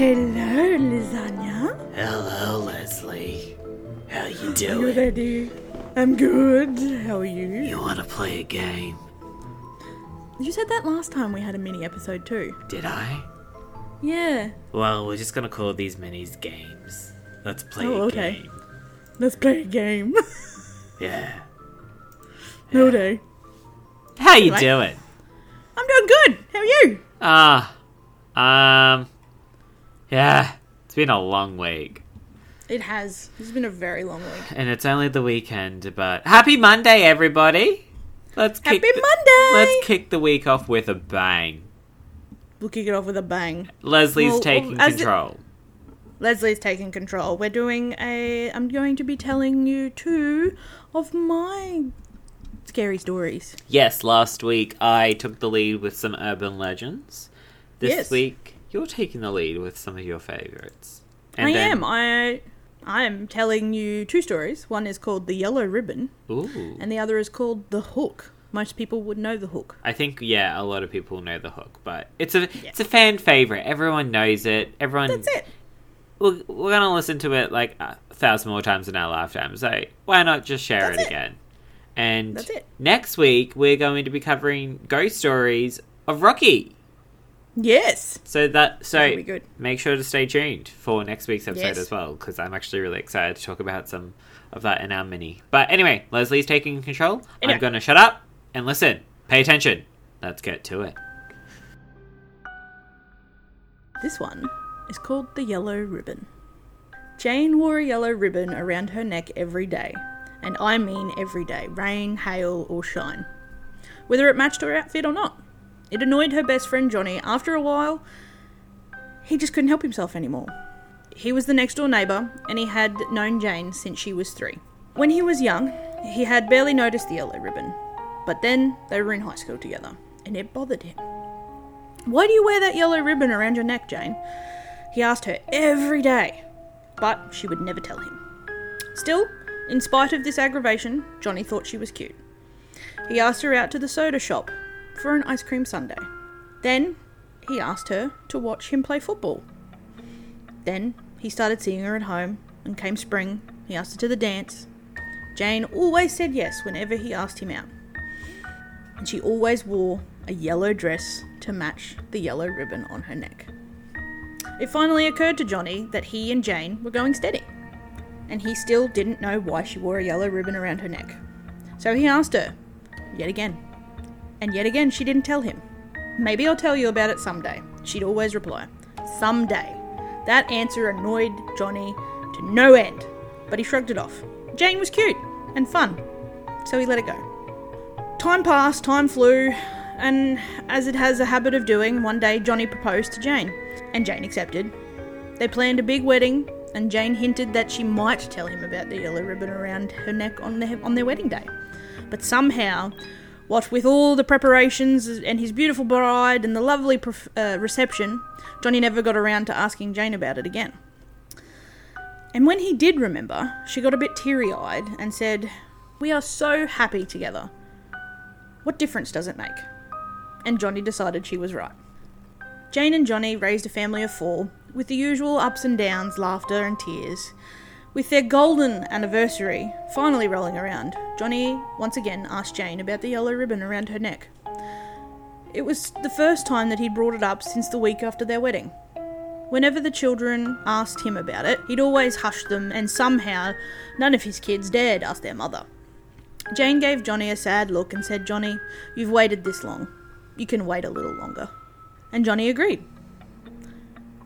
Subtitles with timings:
[0.00, 1.76] hello, lasagna.
[1.94, 3.54] Hello, Lesley.
[4.08, 4.96] How you You doing?
[4.96, 5.50] ready?
[5.94, 6.78] I'm good.
[7.06, 7.48] How are you?
[7.60, 8.96] You want to play a game?
[10.40, 12.56] You said that last time we had a mini episode too.
[12.70, 13.22] Did I?
[14.00, 14.52] Yeah.
[14.72, 17.12] Well, we're just gonna call these minis games.
[17.44, 18.40] Let's play Oh, a okay.
[18.40, 18.50] game.
[19.18, 20.14] Let's play a game.
[21.00, 21.32] Yeah.
[22.72, 23.20] no day.
[24.18, 24.96] How you doing?
[25.76, 26.44] I'm doing good.
[26.52, 27.00] How are you?
[27.22, 27.74] Ah,
[28.36, 29.08] um,
[30.10, 30.52] yeah.
[30.86, 32.02] It's been a long week,
[32.68, 33.30] It has.
[33.38, 34.52] It's been a very long week.
[34.56, 35.94] and it's only the weekend.
[35.94, 37.86] But happy Monday, everybody!
[38.36, 39.72] Let's kick Happy the- Monday!
[39.72, 41.62] Let's kick the week off with a bang.
[42.60, 43.70] We'll kick it off with a bang.
[43.82, 45.36] Lesley's Well, taking as it- control.
[46.18, 47.38] Lesley's taking control.
[47.38, 48.50] We're doing a.
[48.52, 50.56] I'm going to be telling you two
[50.94, 51.84] of my
[52.66, 53.56] scary stories.
[53.68, 57.30] Yes, last week I took the lead with some urban legends.
[57.78, 58.10] This Yes.
[58.10, 61.02] week you're taking the lead with some of your favorites.
[61.38, 61.84] I am.
[61.84, 62.40] I.
[62.86, 64.64] I am telling you two stories.
[64.70, 66.76] One is called The Yellow Ribbon, Ooh.
[66.80, 68.32] and the other is called The Hook.
[68.52, 69.76] Most people would know The Hook.
[69.84, 72.84] I think yeah, a lot of people know the hook, but it's a it's a
[72.84, 73.66] fan favorite.
[73.66, 74.74] Everyone knows it.
[74.80, 75.46] Everyone That's it.
[76.18, 79.56] We're, we're gonna listen to it like a thousand more times in our lifetime.
[79.56, 81.06] So why not just share That's it it.
[81.06, 81.36] again?
[81.96, 82.66] And That's it.
[82.78, 86.74] next week we're going to be covering ghost stories of Rocky.
[87.56, 88.18] Yes.
[88.24, 89.42] So that so good.
[89.58, 91.78] make sure to stay tuned for next week's episode Yes.
[91.78, 94.14] as well because I'm actually really excited to talk about some
[94.52, 95.42] of that in our mini.
[95.50, 97.22] But anyway, Lesley's taking control.
[97.42, 97.54] Anyway.
[97.54, 98.22] I'm going to shut up
[98.54, 99.00] and listen.
[99.28, 99.84] Pay attention.
[100.22, 100.94] Let's get to it.
[104.02, 104.48] This one
[104.88, 106.26] is called the Yellow Ribbon.
[107.18, 109.94] Jane wore a yellow ribbon around her neck every day,
[110.42, 113.26] and I mean every day, rain, hail, or shine.
[114.06, 115.38] Whether it matched her outfit or not.
[115.90, 117.20] It annoyed her best friend Johnny.
[117.24, 118.02] After a while,
[119.24, 120.46] he just couldn't help himself anymore.
[121.16, 124.58] He was the next door neighbour, and he had known Jane since she was three.
[124.94, 125.72] When he was young,
[126.14, 127.74] he had barely noticed the yellow ribbon,
[128.26, 130.96] but then they were in high school together, and it bothered him.
[132.04, 134.16] Why do you wear that yellow ribbon around your neck, Jane?
[134.94, 136.44] He asked her every day,
[136.96, 138.18] but she would never tell him.
[138.94, 139.26] Still,
[139.68, 142.14] in spite of this aggravation, Johnny thought she was cute.
[143.08, 144.50] He asked her out to the soda shop
[145.00, 145.94] for an ice cream sundae.
[146.62, 146.96] Then,
[147.48, 149.42] he asked her to watch him play football.
[150.64, 154.16] Then, he started seeing her at home, and came spring, he asked her to the
[154.16, 154.66] dance.
[155.36, 157.66] Jane always said yes whenever he asked him out
[159.00, 163.46] and she always wore a yellow dress to match the yellow ribbon on her neck.
[164.60, 167.42] It finally occurred to Johnny that he and Jane were going steady,
[168.28, 171.16] and he still didn't know why she wore a yellow ribbon around her neck.
[171.78, 172.54] So he asked her,
[173.16, 173.56] yet again.
[174.40, 175.60] And yet again, she didn't tell him.
[176.18, 177.62] Maybe I'll tell you about it someday.
[177.84, 178.66] She'd always reply,
[179.18, 179.76] Someday.
[180.26, 181.94] That answer annoyed Johnny
[182.34, 183.06] to no end,
[183.48, 184.22] but he shrugged it off.
[184.54, 185.16] Jane was cute
[185.56, 186.00] and fun,
[186.66, 188.16] so he let it go.
[188.18, 189.50] Time passed, time flew,
[189.96, 193.52] and as it has a habit of doing, one day Johnny proposed to Jane,
[193.94, 194.70] and Jane accepted.
[195.38, 199.00] They planned a big wedding, and Jane hinted that she might tell him about the
[199.00, 201.46] yellow ribbon around her neck on their, on their wedding day.
[202.10, 202.92] But somehow,
[203.50, 208.22] what with all the preparations and his beautiful bride and the lovely prof- uh, reception,
[208.62, 210.72] Johnny never got around to asking Jane about it again.
[212.32, 215.50] And when he did remember, she got a bit teary eyed and said,
[215.98, 217.50] We are so happy together.
[218.62, 219.58] What difference does it make?
[220.46, 221.72] And Johnny decided she was right.
[222.70, 226.64] Jane and Johnny raised a family of four, with the usual ups and downs, laughter
[226.64, 227.32] and tears.
[227.92, 233.32] With their golden anniversary finally rolling around, Johnny once again asked Jane about the yellow
[233.32, 234.28] ribbon around her neck.
[235.52, 238.38] It was the first time that he'd brought it up since the week after their
[238.38, 238.70] wedding.
[239.48, 243.54] Whenever the children asked him about it, he'd always hush them, and somehow
[243.98, 245.66] none of his kids dared ask their mother.
[246.54, 248.56] Jane gave Johnny a sad look and said, Johnny,
[248.94, 249.88] you've waited this long.
[250.36, 251.50] You can wait a little longer.
[252.12, 252.84] And Johnny agreed.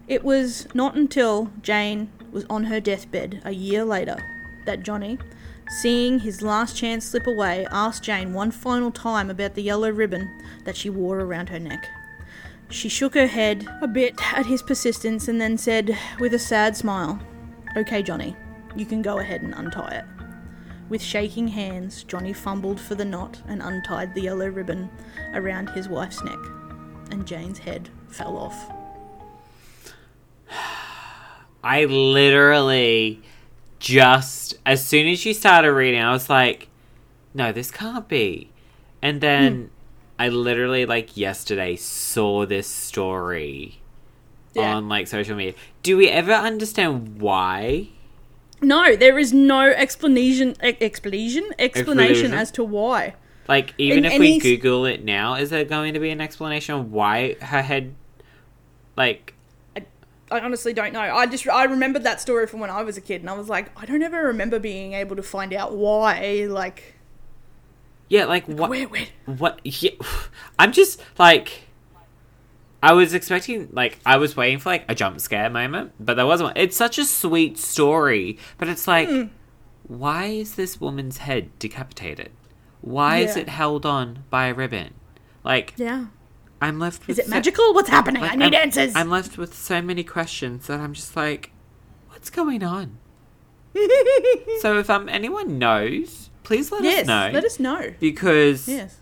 [0.06, 4.16] It was not until Jane was on her deathbed a year later
[4.66, 5.18] that Johnny,
[5.80, 10.28] seeing his last chance slip away, asked Jane one final time about the yellow ribbon
[10.64, 11.86] that she wore around her neck.
[12.68, 16.76] She shook her head a bit at his persistence and then said, with a sad
[16.76, 17.20] smile,
[17.76, 18.36] Okay, Johnny,
[18.76, 20.04] you can go ahead and untie it.
[20.88, 24.90] With shaking hands, Johnny fumbled for the knot and untied the yellow ribbon
[25.32, 26.38] around his wife's neck,
[27.10, 28.83] and Jane's head fell off.
[31.64, 33.22] I literally
[33.78, 36.68] just as soon as you started reading, I was like,
[37.32, 38.50] "No, this can't be."
[39.02, 39.66] And then hmm.
[40.18, 43.80] I literally like yesterday saw this story
[44.54, 44.76] Yeah.
[44.76, 45.54] on like social media.
[45.82, 47.88] Do we ever understand why?
[48.62, 53.14] No, there is no explanation e- explanation explanation as to why.
[53.48, 56.74] Like even In if we Google it now, is there going to be an explanation
[56.76, 57.94] of why her head
[58.96, 59.33] like
[60.30, 61.00] I honestly don't know.
[61.00, 63.48] I just I remembered that story from when I was a kid, and I was
[63.48, 66.46] like, I don't ever remember being able to find out why.
[66.48, 66.94] Like,
[68.08, 69.06] yeah, like what where, where?
[69.26, 69.90] what yeah,
[70.58, 71.62] I'm just like
[72.82, 76.26] I was expecting like I was waiting for like a jump scare moment, but there
[76.26, 76.56] wasn't one.
[76.56, 79.24] It's such a sweet story, but it's like Hmm.
[79.86, 82.30] why is this woman's head decapitated?
[82.80, 84.92] Why is it held on by a ribbon?
[85.42, 86.06] Like Yeah.
[86.60, 87.74] I'm left with Is it so- magical?
[87.74, 88.22] What's happening?
[88.22, 88.94] like, I need I'm, answers.
[88.96, 91.50] I'm left with so many questions that I'm just like
[92.10, 92.98] what's going on?
[94.60, 97.02] So if um anyone knows, please let yes.
[97.02, 97.30] us know.
[97.32, 97.92] Let us know.
[98.00, 98.98] because Yes.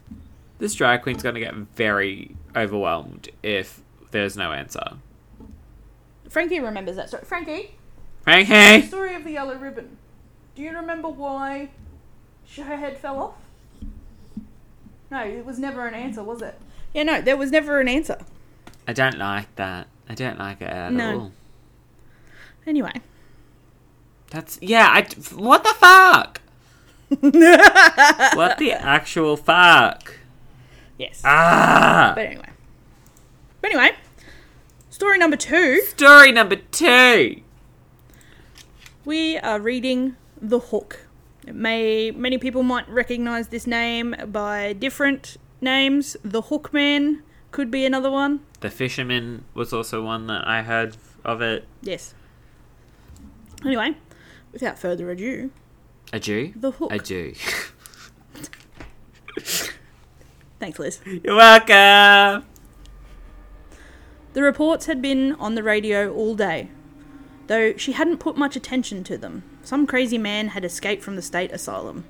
[0.59, 4.83] this drag queen's going to get very overwhelmed if there's no answer.
[6.29, 7.25] Frankie remembers that story.
[7.25, 7.75] Frankie,
[8.23, 8.87] Frankie!
[8.87, 9.97] story of the yellow ribbon.
[10.57, 11.71] Do you remember why
[12.57, 13.35] her head fell off?
[15.11, 16.59] No, it was never an answer, was it?
[16.94, 18.19] Yeah, no, there was never an answer.
[18.87, 19.87] I don't like that.
[20.09, 21.19] I don't like it at No.
[21.19, 21.33] all.
[22.67, 22.93] Anyway.
[24.31, 24.89] That's yeah.
[24.91, 26.41] I what the fuck?
[28.37, 30.19] what the actual fuck?
[30.99, 31.21] Yes.
[31.25, 32.12] Ah.
[32.15, 32.49] But anyway.
[33.61, 33.91] But anyway,
[34.91, 35.81] story number two.
[35.83, 37.43] Story number two.
[39.05, 41.06] We are reading The Hook.
[41.47, 46.17] It may many people might recognize this name by different names.
[46.25, 48.41] The Hookman could be another one.
[48.61, 51.67] The fisherman was also one that I heard of it.
[51.81, 52.14] Yes.
[53.64, 53.97] Anyway,
[54.53, 55.50] without further ado,
[56.12, 56.53] A Jew.
[56.56, 56.93] The Hook.
[56.93, 57.35] A Jew.
[60.59, 61.00] Thanks, Liz.
[61.25, 62.47] You're welcome.
[64.32, 66.70] The reports had been on the radio all day,
[67.49, 69.43] though she hadn't put much attention to them.
[69.62, 72.05] Some crazy man had escaped from the state asylum.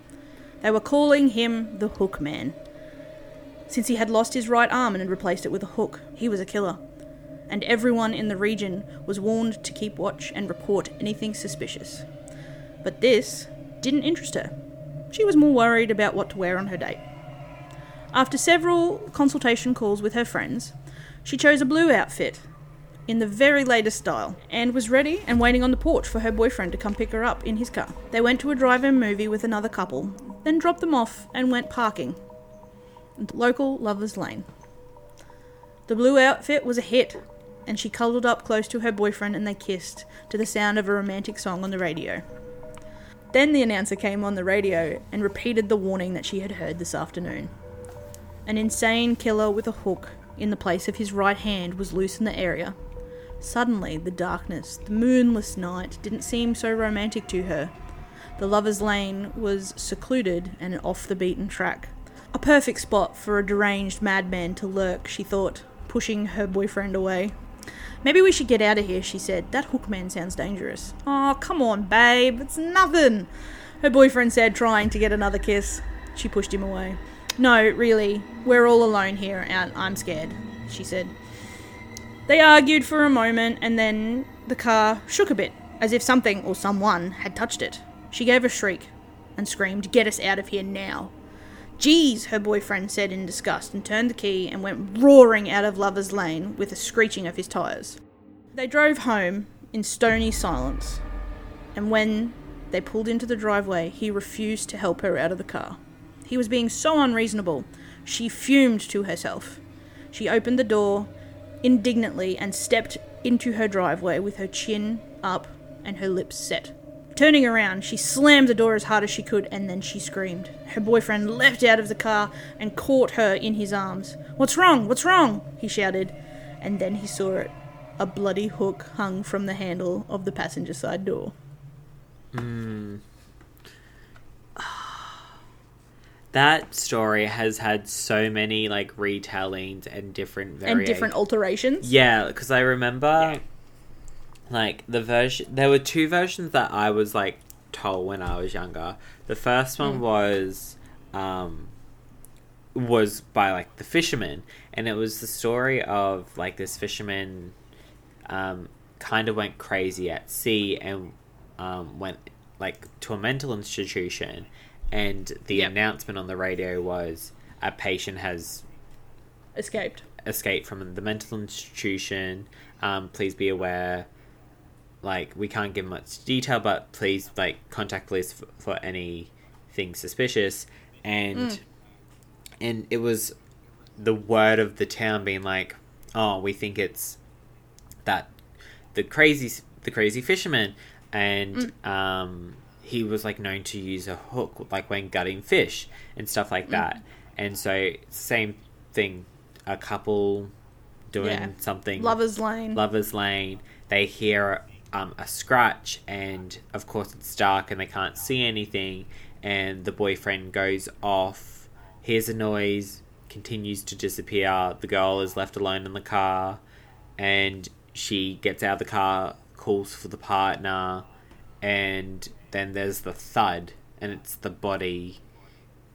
[0.62, 2.54] They were calling him the Hook Man.
[3.72, 6.28] Since he had lost his right arm and had replaced it with a hook, he
[6.28, 6.76] was a killer.
[7.48, 12.02] And everyone in the region was warned to keep watch and report anything suspicious.
[12.84, 13.46] But this
[13.80, 14.54] didn't interest her.
[15.10, 16.98] She was more worried about what to wear on her date.
[18.12, 20.74] After several consultation calls with her friends,
[21.24, 22.40] she chose a blue outfit
[23.08, 26.30] in the very latest style and was ready and waiting on the porch for her
[26.30, 27.88] boyfriend to come pick her up in his car.
[28.10, 30.12] They went to a drive-in movie with another couple,
[30.44, 32.14] then dropped them off and went parking
[33.32, 34.44] local Lovers Lane.
[35.86, 37.22] The blue outfit was a hit,
[37.66, 40.88] and she cuddled up close to her boyfriend and they kissed to the sound of
[40.88, 42.22] a romantic song on the radio.
[43.32, 46.78] Then the announcer came on the radio and repeated the warning that she had heard
[46.78, 47.48] this afternoon.
[48.46, 52.18] An insane killer with a hook in the place of his right hand was loose
[52.18, 52.74] in the area.
[53.40, 57.70] Suddenly, the darkness, the moonless night, didn't seem so romantic to her.
[58.38, 61.88] The lover's lane was secluded and off the beaten track.
[62.34, 67.32] A perfect spot for a deranged madman to lurk, she thought, pushing her boyfriend away.
[68.04, 69.52] Maybe we should get out of here, she said.
[69.52, 70.94] That hookman sounds dangerous.
[71.06, 72.40] Oh, come on, babe.
[72.40, 73.28] It's nothing.
[73.82, 75.82] Her boyfriend said, trying to get another kiss.
[76.14, 76.96] She pushed him away.
[77.38, 78.22] No, really.
[78.44, 80.34] We're all alone here, and I'm scared,
[80.68, 81.08] she said.
[82.26, 86.44] They argued for a moment, and then the car shook a bit, as if something
[86.44, 87.80] or someone had touched it.
[88.10, 88.88] She gave a shriek
[89.36, 91.10] and screamed, Get us out of here now.
[91.82, 95.78] Geez, her boyfriend said in disgust, and turned the key and went roaring out of
[95.78, 97.98] Lover's Lane with a screeching of his tyres.
[98.54, 101.00] They drove home in stony silence,
[101.74, 102.34] and when
[102.70, 105.76] they pulled into the driveway, he refused to help her out of the car.
[106.24, 107.64] He was being so unreasonable.
[108.04, 109.58] She fumed to herself.
[110.12, 111.08] She opened the door
[111.64, 115.48] indignantly and stepped into her driveway with her chin up
[115.84, 116.70] and her lips set.
[117.14, 120.48] Turning around, she slammed the door as hard as she could and then she screamed.
[120.68, 124.16] Her boyfriend leapt out of the car and caught her in his arms.
[124.36, 124.88] What's wrong?
[124.88, 125.42] What's wrong?
[125.58, 126.14] he shouted.
[126.60, 127.50] And then he saw it.
[127.98, 131.32] A bloody hook hung from the handle of the passenger side door.
[132.32, 133.00] Mm.
[136.32, 140.78] That story has had so many like retellings and different variations.
[140.78, 141.92] And different alterations.
[141.92, 143.38] Yeah, because I remember
[144.52, 145.46] like the version.
[145.54, 147.38] There were two versions that I was like
[147.72, 148.96] told when I was younger.
[149.26, 150.76] The first one was
[151.12, 151.68] um
[152.74, 154.42] was by like the fisherman,
[154.72, 157.52] and it was the story of like this fisherman
[158.26, 158.68] um
[158.98, 161.12] kind of went crazy at sea and
[161.58, 162.18] um went
[162.60, 164.46] like to a mental institution,
[164.92, 165.70] and the Yep.
[165.72, 168.62] announcement on the radio was a patient has
[169.56, 170.02] Escaped.
[170.26, 172.46] escaped from the mental institution.
[172.80, 174.06] um, please be aware.
[175.02, 180.66] Like we can't give much detail, but please like contact police for, for anything suspicious.
[181.04, 181.58] And mm.
[182.60, 183.34] and it was
[183.98, 185.76] the word of the town being like,
[186.14, 187.18] oh, we think it's
[188.04, 188.30] that
[188.94, 190.74] the crazy the crazy fisherman,
[191.12, 191.88] and mm.
[191.88, 196.50] um, he was like known to use a hook like when gutting fish and stuff
[196.52, 196.72] like mm.
[196.72, 197.02] that.
[197.36, 198.56] And so same
[198.92, 199.24] thing,
[199.66, 200.48] a couple
[201.10, 201.48] doing Yeah.
[201.58, 202.74] something Lovers Lane.
[202.74, 203.60] Lovers Lane.
[203.88, 209.06] They hear um, a scratch, and of course it's dark and they can't see anything.
[209.42, 211.68] And the boyfriend goes off,
[212.00, 214.76] hears a noise, continues to disappear.
[214.80, 216.60] The girl is left alone in the car,
[217.18, 221.04] and she gets out of the car, calls for the partner,
[221.60, 225.20] and then there's the thud, and it's the body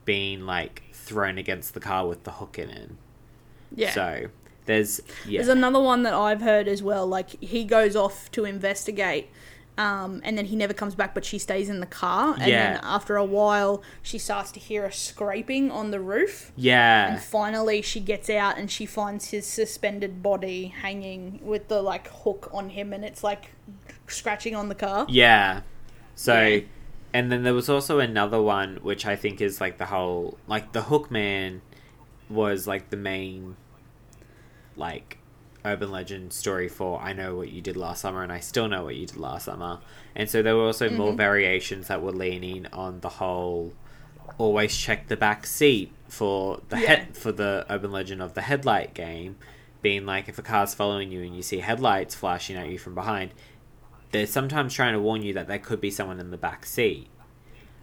[0.05, 2.91] being like thrown against the car with the hook in it.
[3.75, 3.91] yeah.
[3.91, 4.27] So
[4.67, 5.39] there's yeah.
[5.39, 7.07] There's another one that I've heard as well.
[7.07, 9.29] Like he goes off to investigate,
[9.77, 12.35] um, and then he never comes back, but she stays in the car.
[12.39, 12.73] And Yeah.
[12.73, 16.51] then after a while, she starts to hear a scraping on the roof.
[16.55, 17.13] yeah.
[17.13, 22.07] And finally, she gets out and she finds his suspended body hanging with the like
[22.09, 23.51] hook on him, and it's like
[24.07, 25.05] scratching on the car.
[25.09, 25.61] Yeah.
[26.15, 26.59] So, Yeah.
[27.13, 30.71] and then there was also another one which I think is like the whole like
[30.73, 31.61] the Hookman
[32.29, 33.55] was like the main
[34.77, 35.17] like
[35.65, 38.83] urban legend story for I know what you did last summer and I still know
[38.85, 39.79] what you did last summer.
[40.15, 43.73] And so there were also more variations that were leaning on the whole
[44.37, 46.87] always check the back seat for the Yeah.
[46.87, 49.37] head for the urban legend of the headlight game
[49.81, 52.93] being like if a car's following you and you see headlights flashing at you from
[52.93, 53.31] behind
[54.11, 57.07] they're sometimes trying to warn you that there could be someone in the back seat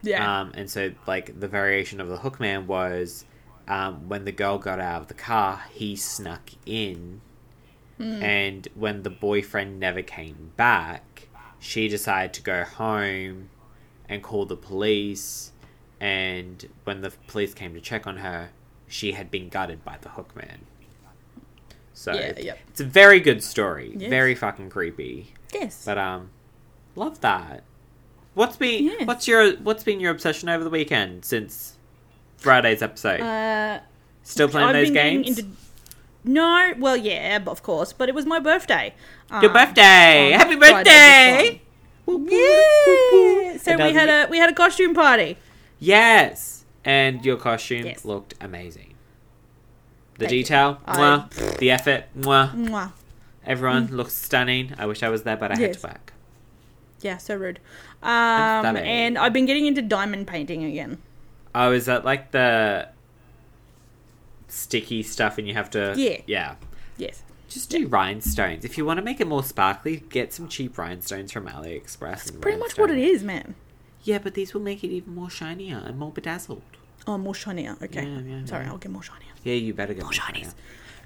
[0.02, 0.40] Yeah.
[0.42, 3.24] um, and so like the variation of the hookman was
[3.68, 7.20] um, when the girl got out of the car he snuck in
[7.98, 11.28] and when the boyfriend never came back
[11.60, 13.48] she decided to go home
[14.08, 15.52] and call the police
[16.00, 18.50] and when the police came to check on her
[18.88, 20.58] she had been gutted by the hookman
[21.92, 22.58] so Yeah, yep.
[22.68, 24.10] it's a very good story Yes.
[24.10, 25.84] very fucking creepy yes.
[25.86, 26.30] but um,
[26.96, 27.62] love that.
[28.34, 29.06] What's been Yes.
[29.06, 31.73] what's your what's been your obsession over the weekend since
[32.38, 33.20] Friday's episode?
[33.20, 33.80] uh,
[34.22, 35.38] Still playing I've those been games?
[35.38, 35.50] into-
[36.24, 38.94] No, well, yeah, of course, but it was my birthday.
[39.30, 40.30] Your Um, birthday!
[40.32, 41.60] Happy birthday!
[42.06, 43.56] Yeah.
[43.58, 45.36] So we had a we had a costume party.
[45.78, 48.04] Yes, and your costume Yes.
[48.04, 48.94] looked amazing.
[50.18, 51.30] The Thank detail, mwah.
[51.58, 52.54] the effort, mwah.
[52.54, 52.92] Mwah.
[53.46, 54.74] Everyone looks stunning.
[54.78, 55.80] I wish I was there, but I had Mm.
[55.80, 56.12] To work.
[57.00, 57.60] Yeah, so rude.
[58.02, 60.98] Um, and I've been getting into diamond painting again.
[61.54, 62.88] Oh, is that like the
[64.48, 65.94] sticky stuff, and you have to?
[65.96, 66.20] Yeah.
[66.26, 66.54] yeah.
[66.96, 67.22] Yes.
[67.48, 68.64] Just do rhinestones.
[68.64, 71.98] If you want to make it more sparkly, get some cheap rhinestones from AliExpress.
[72.00, 73.54] That's Pretty much what it is, man.
[74.02, 76.62] Yeah, but these will make it even more shinier and more bedazzled.
[77.06, 77.76] Oh, more shinier.
[77.82, 78.04] Okay.
[78.04, 78.70] Yeah, yeah, Sorry, yeah.
[78.72, 79.30] I'll get more shinier.
[79.44, 80.34] Yeah, you better get more shinies.
[80.34, 80.52] shinier.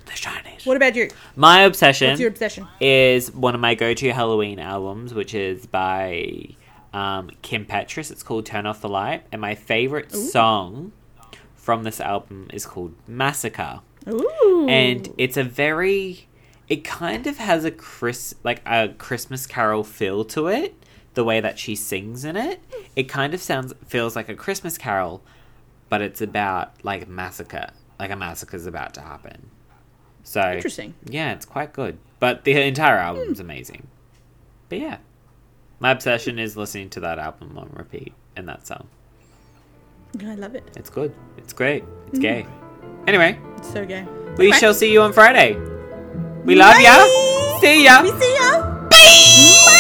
[0.07, 0.67] The shinies.
[0.67, 1.11] What about you?
[1.37, 2.67] My obsession What's your obsession?
[2.81, 6.49] is one of my go-to Halloween albums, which is by
[6.93, 8.11] um, Kim Petras.
[8.11, 10.93] It's called "Turn Off the Light," and my favorite song
[11.55, 14.67] from this album is called "Massacre." Ooh.
[14.71, 16.29] and it's a very
[16.67, 20.75] it kind of has a chris like a christmas carol feel to it
[21.13, 22.61] the way that she sings in it
[22.97, 25.21] it kind of sounds feels like a christmas carol
[25.91, 27.69] but it's about like massacre
[27.99, 29.51] like a massacre is about to happen
[30.23, 30.95] so Interesting.
[31.05, 33.89] yeah it's quite good but the entire album's amazing
[34.71, 34.99] but yeah
[35.81, 38.89] my obsession is listening to that album on repeat and that song
[40.25, 40.65] I love it.
[40.77, 42.23] it's good it's great it's mm.
[42.23, 42.47] gay
[43.07, 44.07] anyway It's so gay.
[44.39, 44.59] we Okay.
[44.59, 45.55] shall see you on Friday.
[46.45, 46.97] We love ya.
[46.97, 47.59] Bye.
[47.61, 48.03] See ya.
[48.03, 49.78] We see ya.